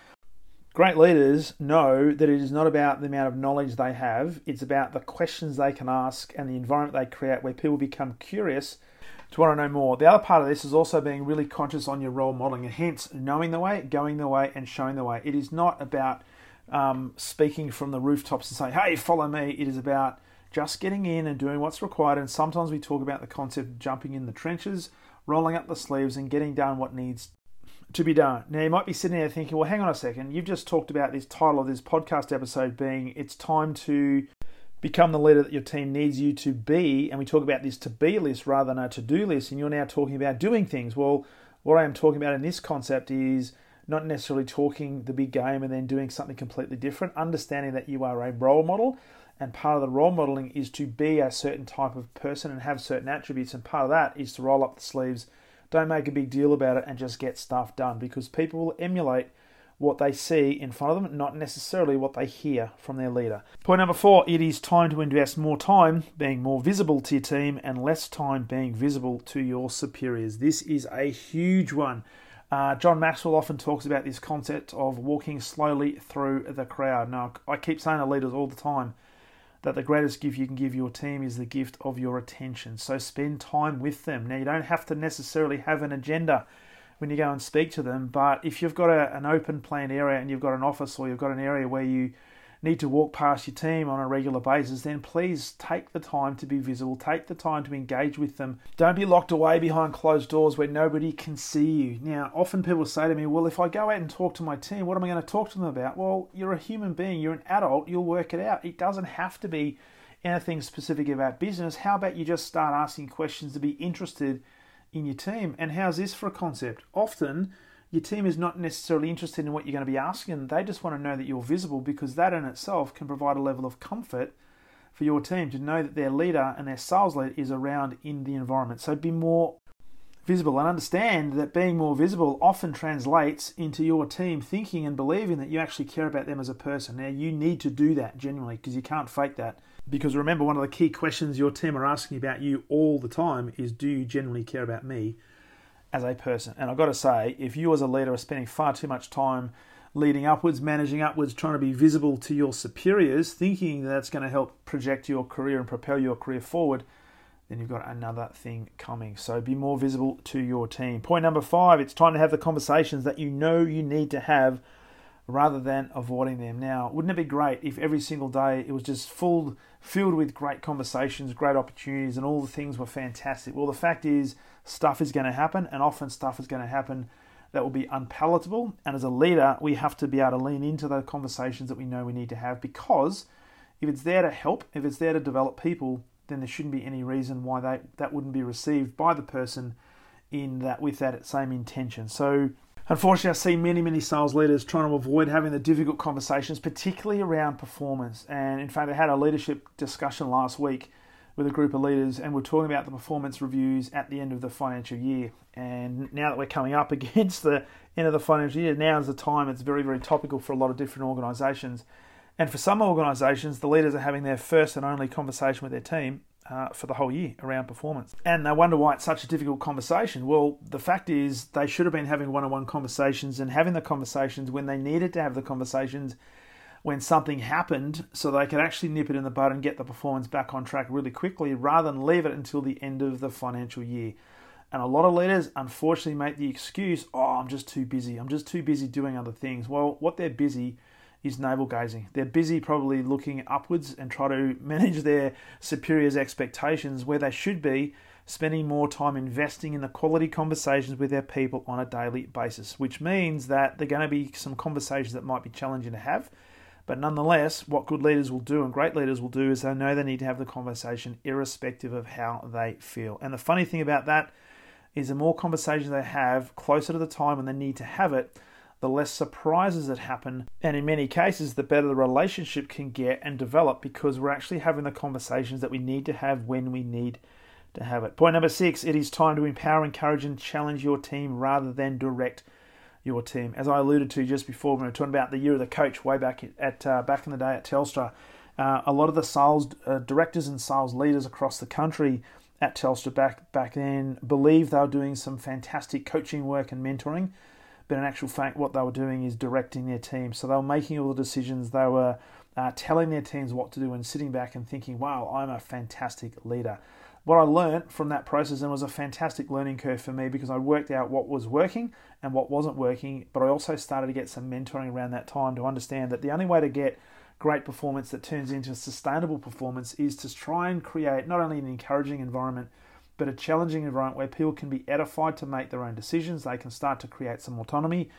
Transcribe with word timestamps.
Great 0.73 0.95
leaders 0.95 1.53
know 1.59 2.13
that 2.13 2.29
it 2.29 2.41
is 2.41 2.51
not 2.51 2.65
about 2.65 3.01
the 3.01 3.07
amount 3.07 3.27
of 3.27 3.35
knowledge 3.35 3.75
they 3.75 3.91
have, 3.91 4.39
it's 4.45 4.61
about 4.61 4.93
the 4.93 5.01
questions 5.01 5.57
they 5.57 5.73
can 5.73 5.89
ask 5.89 6.33
and 6.37 6.49
the 6.49 6.55
environment 6.55 6.93
they 6.93 7.13
create 7.13 7.43
where 7.43 7.53
people 7.53 7.75
become 7.75 8.15
curious 8.19 8.77
to 9.31 9.41
want 9.41 9.57
to 9.57 9.61
know 9.61 9.69
more. 9.69 9.97
The 9.97 10.05
other 10.05 10.23
part 10.23 10.41
of 10.41 10.49
this 10.49 10.65
is 10.65 10.73
also 10.73 11.01
being 11.01 11.25
really 11.25 11.45
conscious 11.45 11.87
on 11.87 12.01
your 12.01 12.11
role 12.11 12.33
modeling 12.33 12.65
and 12.65 12.73
hence 12.73 13.13
knowing 13.13 13.51
the 13.51 13.59
way, 13.59 13.81
going 13.81 14.17
the 14.17 14.27
way, 14.27 14.51
and 14.53 14.67
showing 14.67 14.95
the 14.95 15.03
way. 15.03 15.21
It 15.23 15.35
is 15.35 15.51
not 15.51 15.81
about 15.81 16.21
um, 16.69 17.13
speaking 17.15 17.71
from 17.71 17.91
the 17.91 17.99
rooftops 17.99 18.51
and 18.51 18.57
saying, 18.57 18.73
hey, 18.73 18.95
follow 18.95 19.27
me. 19.27 19.51
It 19.51 19.67
is 19.67 19.77
about 19.77 20.19
just 20.51 20.81
getting 20.81 21.05
in 21.05 21.27
and 21.27 21.39
doing 21.39 21.61
what's 21.61 21.81
required. 21.81 22.17
And 22.17 22.29
sometimes 22.29 22.71
we 22.71 22.79
talk 22.79 23.01
about 23.01 23.21
the 23.21 23.27
concept 23.27 23.67
of 23.67 23.79
jumping 23.79 24.13
in 24.13 24.25
the 24.25 24.33
trenches, 24.33 24.89
rolling 25.25 25.55
up 25.55 25.67
the 25.67 25.75
sleeves, 25.75 26.17
and 26.17 26.29
getting 26.29 26.53
done 26.53 26.77
what 26.77 26.93
needs 26.93 27.29
to 27.93 28.03
be 28.03 28.13
done. 28.13 28.43
Now, 28.49 28.61
you 28.61 28.69
might 28.69 28.85
be 28.85 28.93
sitting 28.93 29.17
there 29.17 29.29
thinking, 29.29 29.57
well, 29.57 29.69
hang 29.69 29.81
on 29.81 29.89
a 29.89 29.95
second. 29.95 30.33
You've 30.33 30.45
just 30.45 30.67
talked 30.67 30.91
about 30.91 31.11
this 31.13 31.25
title 31.25 31.59
of 31.59 31.67
this 31.67 31.81
podcast 31.81 32.33
episode 32.33 32.75
being 32.75 33.13
It's 33.15 33.35
Time 33.35 33.73
to 33.75 34.27
Become 34.81 35.11
the 35.11 35.19
Leader 35.19 35.43
That 35.43 35.53
Your 35.53 35.61
Team 35.61 35.91
Needs 35.93 36.19
You 36.19 36.33
to 36.33 36.53
Be. 36.53 37.09
And 37.11 37.19
we 37.19 37.25
talk 37.25 37.43
about 37.43 37.61
this 37.61 37.77
to 37.77 37.89
be 37.89 38.17
list 38.17 38.47
rather 38.47 38.73
than 38.73 38.83
a 38.83 38.89
to 38.89 39.01
do 39.01 39.27
list. 39.27 39.51
And 39.51 39.59
you're 39.59 39.69
now 39.69 39.85
talking 39.85 40.15
about 40.15 40.39
doing 40.39 40.65
things. 40.65 40.95
Well, 40.95 41.25
what 41.61 41.77
I 41.77 41.83
am 41.83 41.93
talking 41.93 42.17
about 42.17 42.33
in 42.33 42.41
this 42.41 42.59
concept 42.59 43.11
is 43.11 43.53
not 43.87 44.07
necessarily 44.07 44.45
talking 44.45 45.03
the 45.03 45.13
big 45.13 45.31
game 45.31 45.61
and 45.61 45.71
then 45.71 45.85
doing 45.85 46.09
something 46.09 46.35
completely 46.35 46.77
different, 46.77 47.15
understanding 47.15 47.73
that 47.73 47.89
you 47.89 48.03
are 48.03 48.23
a 48.23 48.31
role 48.31 48.63
model 48.63 48.97
and 49.39 49.53
part 49.53 49.75
of 49.75 49.81
the 49.81 49.89
role 49.89 50.11
modeling 50.11 50.51
is 50.51 50.69
to 50.69 50.85
be 50.85 51.19
a 51.19 51.31
certain 51.31 51.65
type 51.65 51.95
of 51.95 52.13
person 52.13 52.51
and 52.51 52.61
have 52.61 52.79
certain 52.79 53.09
attributes 53.09 53.53
and 53.53 53.63
part 53.63 53.85
of 53.85 53.89
that 53.89 54.13
is 54.15 54.33
to 54.33 54.41
roll 54.41 54.63
up 54.63 54.75
the 54.75 54.81
sleeves 54.81 55.25
don't 55.71 55.87
make 55.87 56.07
a 56.07 56.11
big 56.11 56.29
deal 56.29 56.53
about 56.53 56.77
it 56.77 56.83
and 56.85 56.97
just 56.99 57.17
get 57.17 57.37
stuff 57.37 57.75
done 57.75 57.97
because 57.97 58.29
people 58.29 58.65
will 58.65 58.75
emulate 58.77 59.27
what 59.81 59.97
they 59.97 60.11
see 60.11 60.51
in 60.51 60.71
front 60.71 60.95
of 60.95 61.03
them, 61.03 61.17
not 61.17 61.35
necessarily 61.35 61.97
what 61.97 62.13
they 62.13 62.25
hear 62.25 62.71
from 62.77 62.97
their 62.97 63.09
leader. 63.09 63.43
Point 63.63 63.79
number 63.79 63.93
four 63.93 64.23
it 64.27 64.41
is 64.41 64.59
time 64.59 64.89
to 64.91 65.01
invest 65.01 65.37
more 65.37 65.57
time 65.57 66.03
being 66.17 66.43
more 66.43 66.61
visible 66.61 67.01
to 67.01 67.15
your 67.15 67.21
team 67.21 67.59
and 67.63 67.83
less 67.83 68.07
time 68.07 68.43
being 68.43 68.73
visible 68.73 69.19
to 69.25 69.39
your 69.39 69.69
superiors. 69.69 70.37
This 70.37 70.61
is 70.61 70.87
a 70.91 71.05
huge 71.05 71.73
one. 71.73 72.03
Uh, 72.51 72.75
John 72.75 72.99
Maxwell 72.99 73.35
often 73.35 73.57
talks 73.57 73.85
about 73.85 74.03
this 74.03 74.19
concept 74.19 74.73
of 74.73 74.99
walking 74.99 75.39
slowly 75.39 75.93
through 75.93 76.45
the 76.49 76.65
crowd. 76.65 77.09
Now, 77.09 77.33
I 77.47 77.55
keep 77.55 77.79
saying 77.79 77.99
to 77.99 78.05
leaders 78.05 78.33
all 78.33 78.47
the 78.47 78.55
time 78.55 78.93
that 79.61 79.75
the 79.75 79.83
greatest 79.83 80.19
gift 80.19 80.37
you 80.37 80.47
can 80.47 80.55
give 80.55 80.75
your 80.75 80.89
team 80.89 81.23
is 81.23 81.37
the 81.37 81.45
gift 81.45 81.77
of 81.81 81.97
your 81.97 82.17
attention. 82.17 82.77
So 82.77 82.97
spend 82.97 83.39
time 83.39 83.79
with 83.79 84.05
them. 84.05 84.27
Now, 84.27 84.37
you 84.37 84.45
don't 84.45 84.63
have 84.63 84.85
to 84.87 84.95
necessarily 84.95 85.57
have 85.57 85.81
an 85.81 85.93
agenda 85.93 86.45
when 87.01 87.09
you 87.09 87.17
go 87.17 87.31
and 87.31 87.41
speak 87.41 87.71
to 87.71 87.81
them, 87.81 88.05
but 88.05 88.45
if 88.45 88.61
you've 88.61 88.75
got 88.75 88.91
a, 88.91 89.17
an 89.17 89.25
open 89.25 89.59
plan 89.59 89.89
area 89.89 90.19
and 90.19 90.29
you've 90.29 90.39
got 90.39 90.53
an 90.53 90.61
office 90.61 90.99
or 90.99 91.09
you've 91.09 91.17
got 91.17 91.31
an 91.31 91.39
area 91.39 91.67
where 91.67 91.81
you 91.81 92.13
need 92.61 92.79
to 92.79 92.87
walk 92.87 93.11
past 93.11 93.47
your 93.47 93.55
team 93.55 93.89
on 93.89 93.99
a 93.99 94.07
regular 94.07 94.39
basis, 94.39 94.83
then 94.83 94.99
please 94.99 95.53
take 95.53 95.93
the 95.93 95.99
time 95.99 96.35
to 96.35 96.45
be 96.45 96.59
visible. 96.59 96.95
Take 96.95 97.25
the 97.25 97.33
time 97.33 97.63
to 97.63 97.73
engage 97.73 98.19
with 98.19 98.37
them. 98.37 98.59
Don't 98.77 98.95
be 98.95 99.03
locked 99.03 99.31
away 99.31 99.57
behind 99.57 99.93
closed 99.93 100.29
doors 100.29 100.59
where 100.59 100.67
nobody 100.67 101.11
can 101.11 101.35
see 101.35 101.71
you. 101.71 101.99
Now, 102.03 102.31
often 102.35 102.61
people 102.61 102.85
say 102.85 103.07
to 103.07 103.15
me, 103.15 103.25
Well, 103.25 103.47
if 103.47 103.59
I 103.59 103.67
go 103.67 103.89
out 103.89 103.97
and 103.97 104.07
talk 104.07 104.35
to 104.35 104.43
my 104.43 104.55
team, 104.55 104.85
what 104.85 104.95
am 104.95 105.03
I 105.03 105.07
going 105.07 105.21
to 105.21 105.27
talk 105.27 105.49
to 105.51 105.57
them 105.57 105.67
about? 105.67 105.97
Well, 105.97 106.29
you're 106.35 106.53
a 106.53 106.59
human 106.59 106.93
being, 106.93 107.19
you're 107.19 107.33
an 107.33 107.43
adult, 107.47 107.89
you'll 107.89 108.05
work 108.05 108.31
it 108.31 108.39
out. 108.39 108.63
It 108.63 108.77
doesn't 108.77 109.05
have 109.05 109.39
to 109.39 109.47
be 109.47 109.79
anything 110.23 110.61
specific 110.61 111.09
about 111.09 111.39
business. 111.39 111.77
How 111.77 111.95
about 111.95 112.15
you 112.15 112.23
just 112.23 112.45
start 112.45 112.75
asking 112.75 113.09
questions 113.09 113.53
to 113.53 113.59
be 113.59 113.71
interested 113.71 114.43
in 114.93 115.05
your 115.05 115.15
team? 115.15 115.55
And 115.57 115.71
how's 115.71 115.97
this 115.97 116.13
for 116.13 116.27
a 116.27 116.31
concept? 116.31 116.83
Often, 116.93 117.51
your 117.91 118.01
team 118.01 118.25
is 118.25 118.37
not 118.37 118.59
necessarily 118.59 119.09
interested 119.09 119.45
in 119.45 119.53
what 119.53 119.65
you're 119.65 119.73
going 119.73 119.85
to 119.85 119.91
be 119.91 119.97
asking. 119.97 120.47
They 120.47 120.63
just 120.63 120.83
want 120.83 120.95
to 120.95 121.01
know 121.01 121.15
that 121.15 121.25
you're 121.25 121.41
visible 121.41 121.81
because 121.81 122.15
that 122.15 122.33
in 122.33 122.45
itself 122.45 122.93
can 122.93 123.07
provide 123.07 123.37
a 123.37 123.41
level 123.41 123.65
of 123.65 123.79
comfort 123.79 124.33
for 124.93 125.03
your 125.03 125.21
team 125.21 125.49
to 125.51 125.59
know 125.59 125.81
that 125.81 125.95
their 125.95 126.09
leader 126.09 126.55
and 126.57 126.67
their 126.67 126.77
sales 126.77 127.15
lead 127.15 127.33
is 127.37 127.51
around 127.51 127.97
in 128.03 128.23
the 128.23 128.35
environment. 128.35 128.81
So 128.81 128.95
be 128.95 129.11
more 129.11 129.55
visible 130.25 130.59
and 130.59 130.67
understand 130.67 131.33
that 131.33 131.53
being 131.53 131.77
more 131.77 131.95
visible 131.95 132.37
often 132.41 132.73
translates 132.73 133.51
into 133.57 133.83
your 133.83 134.05
team 134.05 134.39
thinking 134.41 134.85
and 134.85 134.95
believing 134.95 135.37
that 135.37 135.49
you 135.49 135.59
actually 135.59 135.85
care 135.85 136.07
about 136.07 136.25
them 136.25 136.39
as 136.39 136.49
a 136.49 136.53
person. 136.53 136.97
Now, 136.97 137.07
you 137.07 137.31
need 137.31 137.59
to 137.61 137.69
do 137.69 137.95
that 137.95 138.17
genuinely 138.17 138.57
because 138.57 138.75
you 138.75 138.81
can't 138.81 139.09
fake 139.09 139.37
that. 139.37 139.57
Because 139.89 140.15
remember, 140.15 140.43
one 140.43 140.55
of 140.55 140.61
the 140.61 140.67
key 140.67 140.89
questions 140.89 141.37
your 141.37 141.51
team 141.51 141.77
are 141.77 141.85
asking 141.85 142.17
about 142.17 142.41
you 142.41 142.63
all 142.69 142.99
the 142.99 143.09
time 143.09 143.51
is 143.57 143.71
Do 143.71 143.87
you 143.87 144.05
genuinely 144.05 144.43
care 144.43 144.63
about 144.63 144.83
me? 144.83 145.15
as 145.93 146.03
a 146.03 146.13
person. 146.13 146.55
And 146.57 146.69
I've 146.69 146.77
got 146.77 146.85
to 146.85 146.93
say, 146.93 147.35
if 147.37 147.57
you 147.57 147.73
as 147.73 147.81
a 147.81 147.87
leader 147.87 148.13
are 148.13 148.17
spending 148.17 148.45
far 148.45 148.73
too 148.73 148.87
much 148.87 149.09
time 149.09 149.51
leading 149.93 150.25
upwards, 150.25 150.61
managing 150.61 151.01
upwards, 151.01 151.33
trying 151.33 151.53
to 151.53 151.59
be 151.59 151.73
visible 151.73 152.17
to 152.17 152.33
your 152.33 152.53
superiors, 152.53 153.33
thinking 153.33 153.83
that's 153.83 154.09
going 154.09 154.23
to 154.23 154.29
help 154.29 154.63
project 154.63 155.09
your 155.09 155.25
career 155.25 155.59
and 155.59 155.67
propel 155.67 155.99
your 155.99 156.15
career 156.15 156.39
forward, 156.39 156.83
then 157.49 157.59
you've 157.59 157.69
got 157.69 157.87
another 157.87 158.29
thing 158.33 158.69
coming. 158.77 159.17
So 159.17 159.41
be 159.41 159.55
more 159.55 159.77
visible 159.77 160.19
to 160.25 160.39
your 160.39 160.67
team. 160.67 161.01
Point 161.01 161.23
number 161.23 161.41
five 161.41 161.81
it's 161.81 161.93
time 161.93 162.13
to 162.13 162.19
have 162.19 162.31
the 162.31 162.37
conversations 162.37 163.03
that 163.03 163.19
you 163.19 163.29
know 163.29 163.61
you 163.61 163.83
need 163.83 164.09
to 164.11 164.21
have 164.21 164.61
rather 165.27 165.59
than 165.59 165.89
avoiding 165.95 166.37
them. 166.37 166.59
Now, 166.59 166.89
wouldn't 166.93 167.11
it 167.11 167.15
be 167.15 167.23
great 167.23 167.59
if 167.61 167.77
every 167.77 167.99
single 167.99 168.29
day 168.29 168.65
it 168.67 168.71
was 168.71 168.83
just 168.83 169.09
full, 169.09 169.55
filled 169.79 170.13
with 170.13 170.33
great 170.33 170.61
conversations, 170.61 171.33
great 171.33 171.55
opportunities, 171.55 172.17
and 172.17 172.25
all 172.25 172.41
the 172.41 172.47
things 172.47 172.77
were 172.77 172.85
fantastic? 172.85 173.55
Well, 173.55 173.67
the 173.67 173.73
fact 173.73 174.05
is, 174.05 174.35
stuff 174.63 175.01
is 175.01 175.11
going 175.11 175.25
to 175.25 175.31
happen, 175.31 175.67
and 175.71 175.81
often 175.81 176.09
stuff 176.09 176.39
is 176.39 176.47
going 176.47 176.61
to 176.61 176.67
happen 176.67 177.09
that 177.51 177.63
will 177.63 177.69
be 177.69 177.87
unpalatable. 177.91 178.75
And 178.85 178.95
as 178.95 179.03
a 179.03 179.09
leader, 179.09 179.57
we 179.61 179.75
have 179.75 179.97
to 179.97 180.07
be 180.07 180.19
able 180.19 180.39
to 180.39 180.43
lean 180.43 180.63
into 180.63 180.87
the 180.87 181.01
conversations 181.01 181.69
that 181.69 181.77
we 181.77 181.85
know 181.85 182.05
we 182.05 182.13
need 182.13 182.29
to 182.29 182.35
have 182.35 182.61
because 182.61 183.25
if 183.81 183.89
it's 183.89 184.03
there 184.03 184.21
to 184.21 184.31
help, 184.31 184.63
if 184.73 184.85
it's 184.85 184.97
there 184.97 185.13
to 185.13 185.19
develop 185.19 185.61
people, 185.61 186.03
then 186.27 186.39
there 186.39 186.47
shouldn't 186.47 186.71
be 186.71 186.85
any 186.85 187.03
reason 187.03 187.43
why 187.43 187.59
they, 187.59 187.79
that 187.97 188.13
wouldn't 188.13 188.33
be 188.33 188.43
received 188.43 188.95
by 188.95 189.13
the 189.13 189.21
person 189.21 189.75
in 190.31 190.59
that 190.59 190.81
with 190.81 190.99
that 190.99 191.25
same 191.25 191.51
intention. 191.51 192.07
So 192.07 192.51
Unfortunately, 192.91 193.29
I 193.29 193.33
see 193.39 193.55
many, 193.55 193.81
many 193.81 194.01
sales 194.01 194.35
leaders 194.35 194.65
trying 194.65 194.89
to 194.89 194.95
avoid 194.95 195.29
having 195.29 195.53
the 195.53 195.59
difficult 195.59 195.97
conversations, 195.97 196.59
particularly 196.59 197.21
around 197.21 197.57
performance. 197.57 198.25
And 198.27 198.59
in 198.59 198.67
fact, 198.67 198.91
I 198.91 198.93
had 198.93 199.07
a 199.07 199.15
leadership 199.15 199.65
discussion 199.77 200.29
last 200.29 200.59
week 200.59 200.91
with 201.37 201.47
a 201.47 201.51
group 201.51 201.73
of 201.73 201.79
leaders, 201.79 202.19
and 202.19 202.33
we're 202.33 202.41
talking 202.41 202.69
about 202.69 202.83
the 202.83 202.91
performance 202.91 203.41
reviews 203.41 203.89
at 203.93 204.09
the 204.09 204.19
end 204.19 204.33
of 204.33 204.41
the 204.41 204.49
financial 204.49 204.97
year. 204.97 205.31
And 205.53 206.11
now 206.11 206.31
that 206.31 206.37
we're 206.37 206.47
coming 206.47 206.73
up 206.73 206.91
against 206.91 207.43
the 207.43 207.63
end 207.95 208.07
of 208.07 208.11
the 208.11 208.19
financial 208.19 208.61
year, 208.61 208.75
now 208.75 208.99
is 208.99 209.07
the 209.07 209.13
time 209.13 209.47
it's 209.47 209.61
very, 209.61 209.83
very 209.83 209.99
topical 209.99 210.37
for 210.37 210.51
a 210.51 210.57
lot 210.57 210.69
of 210.69 210.75
different 210.75 211.07
organisations. 211.07 211.85
And 212.37 212.49
for 212.49 212.57
some 212.57 212.81
organisations, 212.81 213.59
the 213.59 213.69
leaders 213.69 213.95
are 213.95 213.99
having 213.99 214.23
their 214.23 214.35
first 214.35 214.75
and 214.75 214.85
only 214.85 215.07
conversation 215.07 215.61
with 215.61 215.71
their 215.71 215.79
team 215.79 216.23
uh, 216.49 216.69
for 216.69 216.87
the 216.87 216.95
whole 216.95 217.11
year 217.11 217.35
around 217.41 217.67
performance. 217.67 218.15
And 218.25 218.45
they 218.45 218.51
wonder 218.51 218.77
why 218.77 218.93
it's 218.93 219.05
such 219.05 219.23
a 219.23 219.27
difficult 219.27 219.59
conversation. 219.59 220.27
Well, 220.27 220.57
the 220.67 220.79
fact 220.79 221.09
is, 221.09 221.45
they 221.45 221.67
should 221.67 221.85
have 221.85 221.93
been 221.93 222.05
having 222.05 222.31
one 222.31 222.43
on 222.43 222.51
one 222.51 222.65
conversations 222.65 223.39
and 223.39 223.51
having 223.51 223.73
the 223.73 223.81
conversations 223.81 224.51
when 224.51 224.65
they 224.65 224.77
needed 224.77 225.13
to 225.13 225.21
have 225.21 225.35
the 225.35 225.41
conversations 225.41 226.15
when 226.83 226.99
something 226.99 227.39
happened 227.39 228.05
so 228.11 228.31
they 228.31 228.47
could 228.47 228.59
actually 228.59 228.89
nip 228.89 229.09
it 229.09 229.15
in 229.15 229.23
the 229.23 229.29
bud 229.29 229.51
and 229.51 229.61
get 229.61 229.77
the 229.77 229.83
performance 229.83 230.27
back 230.27 230.53
on 230.53 230.65
track 230.65 230.87
really 230.89 231.11
quickly 231.11 231.53
rather 231.53 231.91
than 231.91 232.05
leave 232.05 232.25
it 232.25 232.31
until 232.31 232.61
the 232.61 232.81
end 232.81 233.01
of 233.01 233.19
the 233.19 233.29
financial 233.29 233.83
year. 233.83 234.13
And 234.71 234.81
a 234.81 234.87
lot 234.87 235.05
of 235.05 235.13
leaders 235.13 235.51
unfortunately 235.55 236.15
make 236.15 236.37
the 236.37 236.49
excuse, 236.49 237.05
oh, 237.13 237.37
I'm 237.37 237.49
just 237.49 237.67
too 237.67 237.85
busy. 237.85 238.17
I'm 238.17 238.29
just 238.29 238.47
too 238.47 238.63
busy 238.63 238.87
doing 238.87 239.17
other 239.17 239.31
things. 239.31 239.69
Well, 239.69 239.97
what 239.99 240.17
they're 240.17 240.29
busy 240.29 240.77
is 241.23 241.39
navel 241.39 241.65
gazing. 241.65 242.09
They're 242.13 242.25
busy 242.25 242.59
probably 242.59 243.03
looking 243.03 243.43
upwards 243.47 243.93
and 243.93 244.09
try 244.09 244.27
to 244.27 244.55
manage 244.61 245.03
their 245.03 245.33
superiors' 245.59 246.17
expectations 246.17 247.05
where 247.05 247.19
they 247.19 247.31
should 247.31 247.61
be 247.61 247.93
spending 248.25 248.67
more 248.67 248.87
time 248.87 249.17
investing 249.17 249.73
in 249.73 249.81
the 249.81 249.87
quality 249.87 250.27
conversations 250.27 250.97
with 250.97 251.09
their 251.09 251.21
people 251.21 251.63
on 251.67 251.79
a 251.79 251.85
daily 251.85 252.23
basis, 252.27 252.79
which 252.79 253.01
means 253.01 253.47
that 253.47 253.77
there 253.77 253.85
are 253.85 253.89
going 253.89 254.01
to 254.01 254.07
be 254.07 254.31
some 254.33 254.55
conversations 254.55 255.13
that 255.13 255.23
might 255.23 255.43
be 255.43 255.49
challenging 255.49 255.91
to 255.91 255.97
have. 255.97 256.29
But 256.85 256.99
nonetheless, 256.99 257.67
what 257.67 257.85
good 257.85 258.01
leaders 258.01 258.31
will 258.31 258.39
do 258.39 258.63
and 258.63 258.73
great 258.73 258.95
leaders 258.95 259.21
will 259.21 259.29
do 259.29 259.51
is 259.51 259.61
they 259.61 259.73
know 259.73 259.95
they 259.95 260.03
need 260.03 260.19
to 260.19 260.25
have 260.25 260.39
the 260.39 260.45
conversation 260.45 261.19
irrespective 261.23 261.93
of 261.93 262.07
how 262.07 262.49
they 262.51 262.77
feel. 262.79 263.17
And 263.21 263.33
the 263.33 263.37
funny 263.37 263.65
thing 263.65 263.81
about 263.81 264.05
that 264.07 264.31
is 264.95 265.07
the 265.07 265.15
more 265.15 265.35
conversations 265.35 265.89
they 265.89 266.01
have 266.01 266.55
closer 266.55 266.93
to 266.93 266.99
the 266.99 267.07
time 267.07 267.37
when 267.37 267.45
they 267.45 267.53
need 267.53 267.77
to 267.77 267.83
have 267.83 268.13
it, 268.13 268.37
the 268.81 268.89
less 268.89 269.11
surprises 269.11 269.87
that 269.87 269.99
happen. 269.99 270.49
And 270.61 270.75
in 270.75 270.85
many 270.85 271.07
cases, 271.07 271.53
the 271.53 271.63
better 271.63 271.87
the 271.87 271.95
relationship 271.95 272.67
can 272.67 272.89
get 272.89 273.19
and 273.21 273.37
develop 273.37 273.81
because 273.81 274.19
we're 274.19 274.29
actually 274.31 274.59
having 274.59 274.83
the 274.83 274.91
conversations 274.91 275.61
that 275.61 275.71
we 275.71 275.77
need 275.77 276.05
to 276.07 276.13
have 276.13 276.45
when 276.45 276.71
we 276.71 276.83
need 276.83 277.19
to 277.75 277.83
have 277.83 278.03
it. 278.03 278.17
Point 278.17 278.33
number 278.33 278.49
six 278.49 278.83
it 278.83 278.95
is 278.95 279.09
time 279.09 279.35
to 279.37 279.45
empower, 279.45 279.85
encourage, 279.85 280.25
and 280.25 280.37
challenge 280.37 280.83
your 280.83 280.97
team 280.97 281.37
rather 281.37 281.71
than 281.71 281.97
direct 281.97 282.43
your 283.03 283.21
team. 283.21 283.53
As 283.55 283.67
I 283.67 283.79
alluded 283.79 284.09
to 284.11 284.25
just 284.25 284.47
before, 284.47 284.75
when 284.75 284.81
we 284.81 284.87
were 284.87 284.91
talking 284.91 285.13
about 285.13 285.31
the 285.31 285.37
year 285.37 285.53
of 285.53 285.59
the 285.59 285.67
coach 285.67 286.03
way 286.03 286.17
back 286.17 286.43
at 286.59 286.85
uh, 286.85 287.01
back 287.03 287.25
in 287.25 287.31
the 287.31 287.37
day 287.37 287.53
at 287.53 287.63
Telstra, 287.63 288.11
uh, 288.57 288.81
a 288.85 288.93
lot 288.93 289.09
of 289.09 289.15
the 289.15 289.23
sales 289.23 289.69
uh, 289.85 289.99
directors 289.99 290.47
and 290.47 290.59
sales 290.59 290.93
leaders 290.93 291.25
across 291.25 291.59
the 291.59 291.65
country 291.65 292.21
at 292.59 292.75
Telstra 292.75 293.13
back 293.13 293.51
back 293.51 293.73
then 293.73 294.17
believed 294.25 294.71
they 294.71 294.77
were 294.77 294.87
doing 294.87 295.15
some 295.15 295.37
fantastic 295.37 296.05
coaching 296.05 296.45
work 296.45 296.71
and 296.71 296.85
mentoring, 296.85 297.29
but 297.91 297.97
in 297.97 298.05
actual 298.05 298.29
fact, 298.29 298.55
what 298.55 298.71
they 298.71 298.79
were 298.79 298.89
doing 298.89 299.23
is 299.23 299.35
directing 299.35 299.85
their 299.85 299.99
team. 299.99 300.31
So 300.31 300.47
they 300.47 300.53
were 300.53 300.63
making 300.63 300.97
all 300.97 301.09
the 301.09 301.21
decisions. 301.21 301.71
They 301.71 301.87
were 301.87 302.17
uh, 302.55 302.71
telling 302.73 303.09
their 303.09 303.21
teams 303.21 303.51
what 303.51 303.73
to 303.73 303.81
do 303.81 303.93
and 303.93 304.05
sitting 304.05 304.31
back 304.31 304.55
and 304.55 304.65
thinking, 304.65 304.97
"Wow, 304.97 305.29
I'm 305.35 305.49
a 305.49 305.59
fantastic 305.59 306.45
leader." 306.45 306.79
what 307.23 307.37
I 307.37 307.41
learned 307.41 307.91
from 307.91 308.09
that 308.09 308.25
process 308.25 308.61
and 308.61 308.71
was 308.71 308.81
a 308.81 308.87
fantastic 308.87 309.51
learning 309.51 309.77
curve 309.77 310.01
for 310.01 310.11
me 310.11 310.27
because 310.27 310.49
I 310.49 310.57
worked 310.57 310.89
out 310.89 311.11
what 311.11 311.27
was 311.27 311.45
working 311.45 311.93
and 312.23 312.33
what 312.33 312.49
wasn't 312.49 312.77
working, 312.77 313.25
but 313.31 313.43
I 313.43 313.47
also 313.47 313.75
started 313.75 314.07
to 314.07 314.13
get 314.13 314.27
some 314.27 314.49
mentoring 314.49 314.91
around 314.91 315.11
that 315.11 315.27
time 315.27 315.55
to 315.57 315.67
understand 315.67 316.11
that 316.11 316.23
the 316.23 316.31
only 316.31 316.47
way 316.47 316.61
to 316.61 316.69
get 316.69 316.97
great 317.37 317.63
performance 317.63 318.09
that 318.09 318.23
turns 318.23 318.51
into 318.51 318.73
sustainable 318.73 319.37
performance 319.37 319.93
is 319.95 320.15
to 320.15 320.33
try 320.33 320.69
and 320.69 320.83
create 320.83 321.27
not 321.27 321.41
only 321.41 321.59
an 321.59 321.67
encouraging 321.67 322.21
environment 322.21 322.69
but 323.21 323.29
a 323.29 323.33
challenging 323.33 323.83
environment 323.83 324.17
where 324.17 324.25
people 324.25 324.51
can 324.51 324.67
be 324.67 324.83
edified 324.87 325.37
to 325.37 325.45
make 325.45 325.69
their 325.69 325.83
own 325.83 325.93
decisions, 325.93 326.43
they 326.43 326.57
can 326.57 326.71
start 326.71 326.99
to 326.99 327.07
create 327.07 327.39
some 327.39 327.59
autonomy 327.59 328.09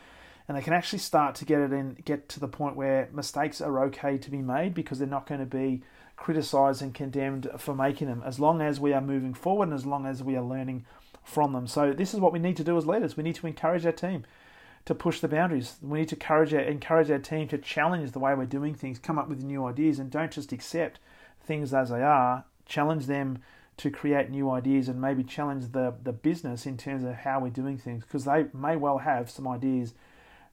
and 0.47 0.55
they 0.55 0.61
can 0.61 0.71
actually 0.71 0.99
start 0.99 1.35
to 1.35 1.43
get 1.43 1.59
it 1.59 1.73
in 1.73 1.97
get 2.05 2.29
to 2.29 2.39
the 2.39 2.47
point 2.47 2.77
where 2.77 3.09
mistakes 3.11 3.59
are 3.59 3.83
okay 3.83 4.17
to 4.17 4.31
be 4.31 4.41
made 4.41 4.73
because 4.73 4.99
they're 4.99 5.05
not 5.05 5.27
going 5.27 5.41
to 5.41 5.45
be 5.45 5.81
criticized 6.15 6.81
and 6.81 6.93
condemned 6.93 7.49
for 7.57 7.75
making 7.75 8.07
them 8.07 8.23
as 8.25 8.39
long 8.39 8.61
as 8.61 8.79
we 8.79 8.93
are 8.93 9.01
moving 9.01 9.33
forward 9.33 9.67
and 9.67 9.73
as 9.73 9.85
long 9.85 10.05
as 10.05 10.23
we 10.23 10.37
are 10.37 10.41
learning 10.41 10.85
from 11.21 11.51
them. 11.51 11.67
So 11.67 11.91
this 11.91 12.13
is 12.13 12.21
what 12.21 12.31
we 12.31 12.39
need 12.39 12.55
to 12.55 12.63
do 12.63 12.77
as 12.77 12.87
leaders. 12.87 13.17
We 13.17 13.23
need 13.23 13.35
to 13.35 13.47
encourage 13.47 13.85
our 13.85 13.91
team 13.91 14.23
to 14.85 14.95
push 14.95 15.19
the 15.19 15.27
boundaries. 15.27 15.75
We 15.81 15.99
need 15.99 16.09
to 16.09 16.15
encourage 16.15 16.53
our, 16.53 16.61
encourage 16.61 17.11
our 17.11 17.19
team 17.19 17.49
to 17.49 17.57
challenge 17.57 18.13
the 18.13 18.19
way 18.19 18.33
we're 18.35 18.45
doing 18.45 18.73
things, 18.73 18.99
come 18.99 19.19
up 19.19 19.27
with 19.27 19.43
new 19.43 19.65
ideas, 19.65 19.99
and 19.99 20.09
don't 20.09 20.31
just 20.31 20.53
accept 20.53 20.99
things 21.45 21.73
as 21.73 21.89
they 21.89 22.01
are. 22.01 22.45
Challenge 22.65 23.05
them 23.07 23.39
to 23.77 23.89
create 23.89 24.29
new 24.29 24.49
ideas 24.49 24.87
and 24.87 25.01
maybe 25.01 25.23
challenge 25.23 25.71
the, 25.71 25.93
the 26.03 26.13
business 26.13 26.65
in 26.65 26.77
terms 26.77 27.03
of 27.03 27.15
how 27.15 27.39
we're 27.39 27.49
doing 27.49 27.77
things 27.77 28.03
because 28.03 28.25
they 28.25 28.45
may 28.53 28.75
well 28.75 28.99
have 28.99 29.29
some 29.29 29.47
ideas 29.47 29.93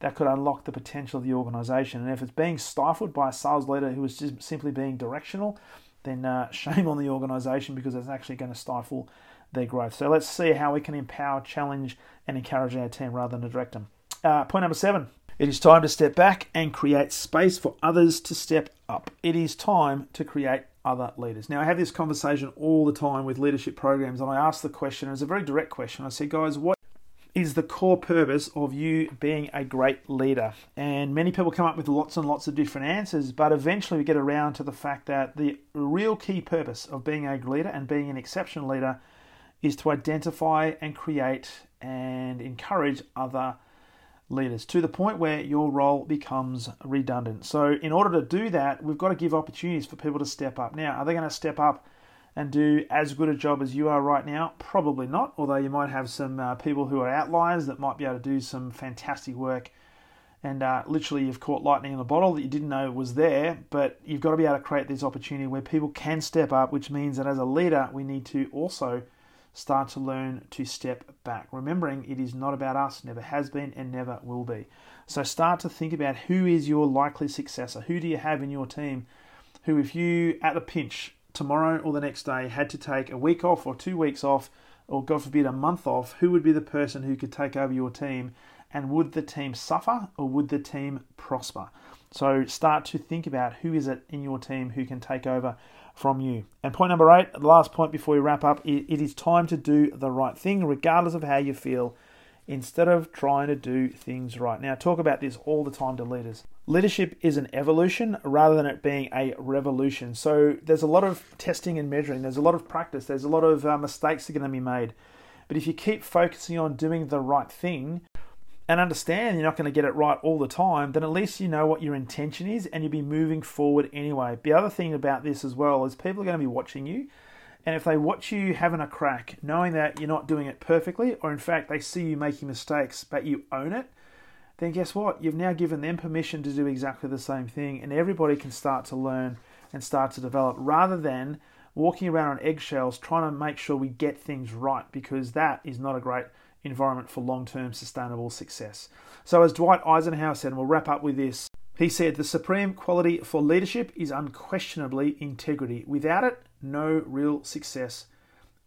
that 0.00 0.14
could 0.14 0.26
unlock 0.26 0.64
the 0.64 0.72
potential 0.72 1.18
of 1.18 1.24
the 1.24 1.34
organization. 1.34 2.00
And 2.00 2.10
if 2.10 2.22
it's 2.22 2.32
being 2.32 2.58
stifled 2.58 3.12
by 3.12 3.28
a 3.28 3.32
sales 3.32 3.68
leader 3.68 3.92
who 3.92 4.04
is 4.04 4.16
just 4.16 4.42
simply 4.42 4.70
being 4.70 4.96
directional, 4.96 5.58
then 6.02 6.24
uh, 6.24 6.50
shame 6.50 6.88
on 6.88 6.98
the 6.98 7.08
organization 7.08 7.74
because 7.74 7.94
it's 7.94 8.08
actually 8.08 8.36
going 8.36 8.52
to 8.52 8.58
stifle 8.58 9.08
their 9.52 9.66
growth. 9.66 9.94
So 9.94 10.08
let's 10.08 10.28
see 10.28 10.52
how 10.52 10.72
we 10.72 10.80
can 10.80 10.94
empower, 10.94 11.40
challenge, 11.40 11.98
and 12.26 12.36
encourage 12.36 12.76
our 12.76 12.88
team 12.88 13.12
rather 13.12 13.36
than 13.36 13.50
direct 13.50 13.72
them. 13.72 13.88
Uh, 14.22 14.44
point 14.44 14.62
number 14.62 14.74
seven. 14.74 15.08
It 15.40 15.48
is 15.48 15.58
time 15.58 15.80
to 15.80 15.88
step 15.88 16.14
back 16.14 16.48
and 16.52 16.70
create 16.70 17.12
space 17.12 17.56
for 17.56 17.74
others 17.82 18.20
to 18.20 18.34
step 18.34 18.68
up. 18.90 19.10
It 19.22 19.34
is 19.34 19.56
time 19.56 20.06
to 20.12 20.22
create 20.22 20.64
other 20.84 21.14
leaders. 21.16 21.48
Now, 21.48 21.62
I 21.62 21.64
have 21.64 21.78
this 21.78 21.90
conversation 21.90 22.52
all 22.56 22.84
the 22.84 22.92
time 22.92 23.24
with 23.24 23.38
leadership 23.38 23.74
programs, 23.74 24.20
and 24.20 24.28
I 24.28 24.36
ask 24.36 24.60
the 24.60 24.68
question, 24.68 25.08
it's 25.08 25.22
a 25.22 25.26
very 25.26 25.42
direct 25.42 25.70
question. 25.70 26.04
I 26.04 26.10
say, 26.10 26.26
guys, 26.26 26.58
what 26.58 26.76
is 27.34 27.54
the 27.54 27.62
core 27.62 27.96
purpose 27.96 28.50
of 28.54 28.74
you 28.74 29.16
being 29.18 29.48
a 29.54 29.64
great 29.64 30.10
leader. 30.10 30.52
And 30.76 31.14
many 31.14 31.32
people 31.32 31.50
come 31.50 31.64
up 31.64 31.78
with 31.78 31.88
lots 31.88 32.18
and 32.18 32.28
lots 32.28 32.46
of 32.46 32.54
different 32.54 32.88
answers, 32.88 33.32
but 33.32 33.50
eventually 33.50 33.96
we 33.96 34.04
get 34.04 34.18
around 34.18 34.54
to 34.54 34.62
the 34.62 34.72
fact 34.72 35.06
that 35.06 35.38
the 35.38 35.58
real 35.72 36.16
key 36.16 36.42
purpose 36.42 36.84
of 36.84 37.02
being 37.02 37.26
a 37.26 37.36
leader 37.36 37.70
and 37.70 37.88
being 37.88 38.10
an 38.10 38.18
exceptional 38.18 38.68
leader 38.68 39.00
is 39.62 39.74
to 39.76 39.90
identify 39.90 40.72
and 40.82 40.94
create 40.94 41.50
and 41.80 42.42
encourage 42.42 43.02
other 43.16 43.54
leaders 44.30 44.64
to 44.66 44.80
the 44.80 44.88
point 44.88 45.18
where 45.18 45.40
your 45.40 45.70
role 45.70 46.04
becomes 46.04 46.70
redundant. 46.84 47.44
So, 47.44 47.72
in 47.82 47.92
order 47.92 48.20
to 48.20 48.26
do 48.26 48.48
that, 48.50 48.82
we've 48.82 48.96
got 48.98 49.08
to 49.08 49.14
give 49.14 49.34
opportunities 49.34 49.86
for 49.86 49.96
people 49.96 50.18
to 50.20 50.26
step 50.26 50.58
up. 50.58 50.74
Now, 50.74 50.92
are 50.92 51.04
they 51.04 51.12
going 51.12 51.24
to 51.24 51.30
step 51.30 51.58
up? 51.58 51.86
and 52.36 52.50
do 52.50 52.84
as 52.90 53.14
good 53.14 53.28
a 53.28 53.34
job 53.34 53.60
as 53.62 53.74
you 53.74 53.88
are 53.88 54.00
right 54.00 54.24
now? 54.24 54.52
Probably 54.58 55.06
not, 55.06 55.34
although 55.36 55.56
you 55.56 55.70
might 55.70 55.90
have 55.90 56.08
some 56.08 56.38
uh, 56.38 56.54
people 56.54 56.86
who 56.86 57.00
are 57.00 57.08
outliers 57.08 57.66
that 57.66 57.78
might 57.78 57.98
be 57.98 58.04
able 58.04 58.16
to 58.16 58.20
do 58.20 58.40
some 58.40 58.70
fantastic 58.70 59.34
work. 59.34 59.70
And 60.42 60.62
uh, 60.62 60.84
literally, 60.86 61.26
you've 61.26 61.40
caught 61.40 61.62
lightning 61.62 61.92
in 61.92 61.98
a 61.98 62.04
bottle 62.04 62.32
that 62.34 62.42
you 62.42 62.48
didn't 62.48 62.70
know 62.70 62.90
was 62.90 63.14
there, 63.14 63.58
but 63.68 64.00
you've 64.06 64.22
got 64.22 64.30
to 64.30 64.36
be 64.38 64.46
able 64.46 64.56
to 64.56 64.62
create 64.62 64.88
this 64.88 65.02
opportunity 65.02 65.46
where 65.46 65.60
people 65.60 65.90
can 65.90 66.20
step 66.20 66.50
up, 66.52 66.72
which 66.72 66.90
means 66.90 67.18
that 67.18 67.26
as 67.26 67.36
a 67.36 67.44
leader, 67.44 67.90
we 67.92 68.04
need 68.04 68.24
to 68.26 68.48
also 68.52 69.02
start 69.52 69.88
to 69.90 70.00
learn 70.00 70.46
to 70.50 70.64
step 70.64 71.04
back. 71.24 71.48
Remembering 71.52 72.04
it 72.08 72.20
is 72.20 72.34
not 72.34 72.54
about 72.54 72.76
us, 72.76 73.04
never 73.04 73.20
has 73.20 73.50
been, 73.50 73.72
and 73.76 73.90
never 73.90 74.20
will 74.22 74.44
be. 74.44 74.66
So 75.06 75.22
start 75.22 75.60
to 75.60 75.68
think 75.68 75.92
about 75.92 76.16
who 76.16 76.46
is 76.46 76.68
your 76.68 76.86
likely 76.86 77.28
successor. 77.28 77.80
Who 77.82 78.00
do 78.00 78.08
you 78.08 78.16
have 78.16 78.42
in 78.42 78.50
your 78.50 78.66
team 78.66 79.06
who, 79.64 79.78
if 79.78 79.94
you 79.94 80.38
at 80.42 80.56
a 80.56 80.60
pinch 80.60 81.14
tomorrow 81.32 81.78
or 81.78 81.92
the 81.92 82.00
next 82.00 82.24
day 82.24 82.48
had 82.48 82.70
to 82.70 82.78
take 82.78 83.10
a 83.10 83.18
week 83.18 83.44
off 83.44 83.66
or 83.66 83.74
two 83.74 83.96
weeks 83.96 84.24
off 84.24 84.50
or 84.90 85.04
God 85.04 85.22
forbid 85.22 85.46
a 85.46 85.52
month 85.52 85.86
off, 85.86 86.16
who 86.18 86.30
would 86.32 86.42
be 86.42 86.52
the 86.52 86.60
person 86.60 87.04
who 87.04 87.16
could 87.16 87.32
take 87.32 87.56
over 87.56 87.72
your 87.72 87.90
team? 87.90 88.32
And 88.72 88.90
would 88.90 89.12
the 89.12 89.22
team 89.22 89.54
suffer 89.54 90.08
or 90.16 90.28
would 90.28 90.48
the 90.48 90.58
team 90.58 91.04
prosper? 91.16 91.70
So 92.12 92.44
start 92.46 92.84
to 92.86 92.98
think 92.98 93.26
about 93.26 93.54
who 93.62 93.72
is 93.72 93.86
it 93.86 94.02
in 94.10 94.22
your 94.22 94.38
team 94.38 94.70
who 94.70 94.84
can 94.84 95.00
take 95.00 95.26
over 95.26 95.56
from 95.94 96.20
you. 96.20 96.44
And 96.62 96.72
point 96.72 96.90
number 96.90 97.10
eight, 97.10 97.32
the 97.32 97.38
last 97.40 97.72
point 97.72 97.92
before 97.92 98.14
we 98.14 98.20
wrap 98.20 98.44
up, 98.44 98.60
it 98.64 99.00
is 99.00 99.14
time 99.14 99.46
to 99.48 99.56
do 99.56 99.90
the 99.92 100.10
right 100.10 100.36
thing, 100.36 100.64
regardless 100.64 101.14
of 101.14 101.22
how 101.22 101.36
you 101.36 101.54
feel 101.54 101.94
instead 102.46 102.88
of 102.88 103.12
trying 103.12 103.48
to 103.48 103.56
do 103.56 103.88
things 103.88 104.40
right. 104.40 104.60
Now, 104.60 104.72
I 104.72 104.76
talk 104.76 104.98
about 104.98 105.20
this 105.20 105.38
all 105.44 105.62
the 105.62 105.70
time 105.70 105.96
to 105.98 106.04
leaders. 106.04 106.44
Leadership 106.66 107.16
is 107.20 107.36
an 107.36 107.48
evolution 107.52 108.16
rather 108.22 108.54
than 108.54 108.66
it 108.66 108.82
being 108.82 109.08
a 109.12 109.34
revolution. 109.38 110.14
So, 110.14 110.56
there's 110.62 110.82
a 110.82 110.86
lot 110.86 111.04
of 111.04 111.24
testing 111.38 111.78
and 111.78 111.90
measuring, 111.90 112.22
there's 112.22 112.36
a 112.36 112.42
lot 112.42 112.54
of 112.54 112.68
practice, 112.68 113.06
there's 113.06 113.24
a 113.24 113.28
lot 113.28 113.42
of 113.42 113.66
uh, 113.66 113.78
mistakes 113.78 114.26
that 114.26 114.36
are 114.36 114.38
going 114.38 114.50
to 114.50 114.52
be 114.52 114.60
made. 114.60 114.94
But 115.48 115.56
if 115.56 115.66
you 115.66 115.72
keep 115.72 116.04
focusing 116.04 116.58
on 116.58 116.76
doing 116.76 117.08
the 117.08 117.18
right 117.18 117.50
thing 117.50 118.02
and 118.68 118.78
understand 118.78 119.36
you're 119.36 119.44
not 119.44 119.56
going 119.56 119.64
to 119.64 119.72
get 119.72 119.84
it 119.84 119.94
right 119.96 120.16
all 120.22 120.38
the 120.38 120.46
time, 120.46 120.92
then 120.92 121.02
at 121.02 121.10
least 121.10 121.40
you 121.40 121.48
know 121.48 121.66
what 121.66 121.82
your 121.82 121.96
intention 121.96 122.48
is 122.48 122.66
and 122.66 122.84
you'll 122.84 122.92
be 122.92 123.02
moving 123.02 123.42
forward 123.42 123.90
anyway. 123.92 124.38
The 124.40 124.52
other 124.52 124.70
thing 124.70 124.94
about 124.94 125.24
this 125.24 125.44
as 125.44 125.56
well 125.56 125.84
is 125.84 125.96
people 125.96 126.22
are 126.22 126.24
going 126.24 126.38
to 126.38 126.38
be 126.38 126.46
watching 126.46 126.86
you 126.86 127.08
and 127.66 127.74
if 127.74 127.84
they 127.84 127.96
watch 127.96 128.32
you 128.32 128.54
having 128.54 128.80
a 128.80 128.86
crack, 128.86 129.36
knowing 129.42 129.72
that 129.72 129.98
you're 129.98 130.08
not 130.08 130.26
doing 130.26 130.46
it 130.46 130.60
perfectly, 130.60 131.16
or 131.16 131.30
in 131.32 131.38
fact 131.38 131.68
they 131.68 131.78
see 131.78 132.04
you 132.04 132.16
making 132.16 132.48
mistakes 132.48 133.04
but 133.04 133.26
you 133.26 133.42
own 133.52 133.72
it, 133.72 133.86
then 134.60 134.70
guess 134.72 134.94
what? 134.94 135.22
You've 135.22 135.34
now 135.34 135.52
given 135.52 135.80
them 135.80 135.96
permission 135.96 136.42
to 136.44 136.50
do 136.50 136.66
exactly 136.66 137.10
the 137.10 137.18
same 137.18 137.48
thing, 137.48 137.82
and 137.82 137.92
everybody 137.92 138.36
can 138.36 138.52
start 138.52 138.84
to 138.86 138.96
learn 138.96 139.38
and 139.72 139.82
start 139.82 140.12
to 140.12 140.20
develop 140.20 140.56
rather 140.58 140.96
than 140.96 141.40
walking 141.74 142.08
around 142.08 142.28
on 142.28 142.40
eggshells 142.40 142.98
trying 142.98 143.30
to 143.30 143.36
make 143.36 143.58
sure 143.58 143.76
we 143.76 143.88
get 143.88 144.18
things 144.18 144.52
right 144.52 144.90
because 144.92 145.32
that 145.32 145.60
is 145.64 145.78
not 145.78 145.96
a 145.96 146.00
great 146.00 146.26
environment 146.62 147.08
for 147.10 147.22
long 147.22 147.44
term 147.44 147.72
sustainable 147.72 148.30
success. 148.30 148.88
So, 149.24 149.42
as 149.42 149.52
Dwight 149.52 149.80
Eisenhower 149.84 150.34
said, 150.36 150.48
and 150.48 150.56
we'll 150.56 150.66
wrap 150.66 150.88
up 150.88 151.02
with 151.02 151.16
this 151.16 151.48
he 151.80 151.88
said, 151.88 152.16
The 152.16 152.24
supreme 152.24 152.74
quality 152.74 153.18
for 153.18 153.40
leadership 153.40 153.90
is 153.96 154.10
unquestionably 154.10 155.16
integrity. 155.18 155.82
Without 155.86 156.24
it, 156.24 156.42
no 156.60 157.02
real 157.06 157.42
success 157.42 158.04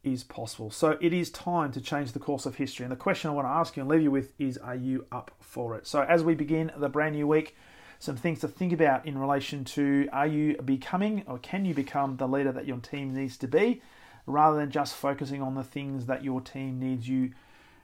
is 0.03 0.23
possible. 0.23 0.69
So 0.69 0.97
it 1.01 1.13
is 1.13 1.29
time 1.29 1.71
to 1.71 1.81
change 1.81 2.11
the 2.11 2.19
course 2.19 2.45
of 2.45 2.55
history. 2.55 2.83
And 2.83 2.91
the 2.91 2.97
question 2.97 3.29
I 3.29 3.33
want 3.33 3.47
to 3.47 3.51
ask 3.51 3.75
you 3.75 3.81
and 3.81 3.89
leave 3.89 4.01
you 4.01 4.11
with 4.11 4.33
is 4.39 4.57
Are 4.57 4.75
you 4.75 5.05
up 5.11 5.31
for 5.39 5.75
it? 5.75 5.87
So 5.87 6.01
as 6.01 6.23
we 6.23 6.35
begin 6.35 6.71
the 6.77 6.89
brand 6.89 7.15
new 7.15 7.27
week, 7.27 7.55
some 7.99 8.17
things 8.17 8.39
to 8.41 8.47
think 8.47 8.73
about 8.73 9.05
in 9.05 9.17
relation 9.17 9.63
to 9.63 10.09
are 10.11 10.27
you 10.27 10.57
becoming 10.57 11.23
or 11.25 11.37
can 11.37 11.63
you 11.63 11.73
become 11.73 12.17
the 12.17 12.27
leader 12.27 12.51
that 12.51 12.67
your 12.67 12.79
team 12.79 13.13
needs 13.13 13.37
to 13.37 13.47
be 13.47 13.81
rather 14.25 14.57
than 14.57 14.71
just 14.71 14.95
focusing 14.95 15.41
on 15.41 15.55
the 15.55 15.63
things 15.63 16.05
that 16.07 16.23
your 16.23 16.41
team 16.41 16.79
needs 16.79 17.07
you 17.07 17.31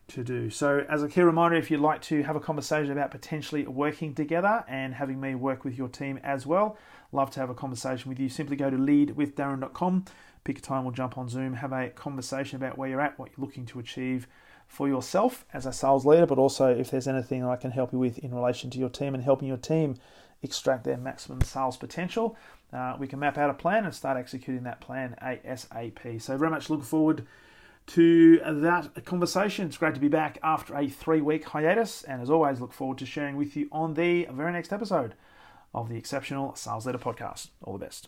to 0.10 0.24
do. 0.24 0.50
So, 0.50 0.86
as 0.90 1.04
a 1.04 1.08
key 1.08 1.22
reminder, 1.22 1.56
if 1.56 1.72
you'd 1.72 1.80
like 1.80 2.02
to 2.04 2.24
have 2.24 2.36
a 2.36 2.40
conversation 2.40 2.92
about 2.92 3.12
potentially 3.12 3.66
working 3.66 4.14
together 4.14 4.64
and 4.68 4.94
having 4.94 5.22
me 5.22 5.36
work 5.36 5.64
with 5.64 5.78
your 5.78 5.88
team 5.88 6.20
as 6.24 6.46
well, 6.46 6.78
love 7.12 7.32
to 7.32 7.40
have 7.40 7.50
a 7.50 7.54
conversation 7.54 8.10
with 8.10 8.20
you. 8.20 8.30
Simply 8.30 8.56
go 8.56 8.70
to 8.70 8.78
leadwithdarren.com, 8.78 10.06
pick 10.44 10.60
a 10.60 10.62
time, 10.62 10.84
we'll 10.84 10.94
jump 10.94 11.18
on 11.18 11.30
Zoom, 11.30 11.54
have 11.54 11.72
a 11.72 11.90
conversation 11.90 12.56
about 12.56 12.78
where 12.78 12.90
you're 12.90 13.02
at, 13.02 13.18
what 13.20 13.30
you're 13.30 13.46
looking 13.46 13.66
to 13.68 13.80
achieve 13.80 14.28
for 14.68 14.88
yourself 14.88 15.46
as 15.54 15.66
a 15.66 15.74
sales 15.74 16.06
leader, 16.06 16.26
but 16.26 16.38
also 16.38 16.68
if 16.68 16.92
there's 16.92 17.08
anything 17.08 17.44
I 17.44 17.56
can 17.56 17.72
help 17.72 17.92
you 17.92 18.00
with 18.00 18.20
in 18.20 18.34
relation 18.34 18.70
to 18.70 18.78
your 18.78 18.90
team 18.90 19.16
and 19.16 19.24
helping 19.24 19.48
your 19.48 19.58
team 19.58 19.96
extract 20.44 20.84
their 20.84 20.98
maximum 20.98 21.42
sales 21.42 21.78
potential. 21.78 22.38
Uh, 22.72 22.96
we 23.00 23.08
can 23.08 23.20
map 23.20 23.38
out 23.38 23.50
a 23.50 23.54
plan 23.54 23.86
and 23.86 23.94
start 23.94 24.18
executing 24.18 24.64
that 24.64 24.80
plan 24.80 25.16
ASAP. 25.22 26.22
So, 26.22 26.38
very 26.38 26.52
much 26.52 26.70
looking 26.70 26.86
forward 26.86 27.26
to 27.88 28.38
that 28.62 29.06
conversation. 29.06 29.66
It's 29.66 29.78
great 29.78 29.96
to 29.96 30.00
be 30.00 30.08
back 30.08 30.38
after 30.44 30.78
a 30.78 30.88
three 30.88 31.22
week 31.22 31.46
hiatus, 31.46 32.04
and 32.04 32.22
as 32.22 32.30
always, 32.30 32.62
look 32.62 32.74
forward 32.74 33.00
to 33.00 33.06
sharing 33.06 33.36
with 33.36 33.58
you 33.58 33.68
on 33.72 33.96
the 33.96 34.28
very 34.32 34.54
next 34.54 34.72
episode 34.72 35.16
of 35.74 35.90
the 35.90 35.98
Exceptional 35.98 36.56
Sales 36.56 36.86
Leader 36.86 37.00
Podcast. 37.00 37.50
All 37.64 37.78
the 37.78 37.86
best. 37.86 38.08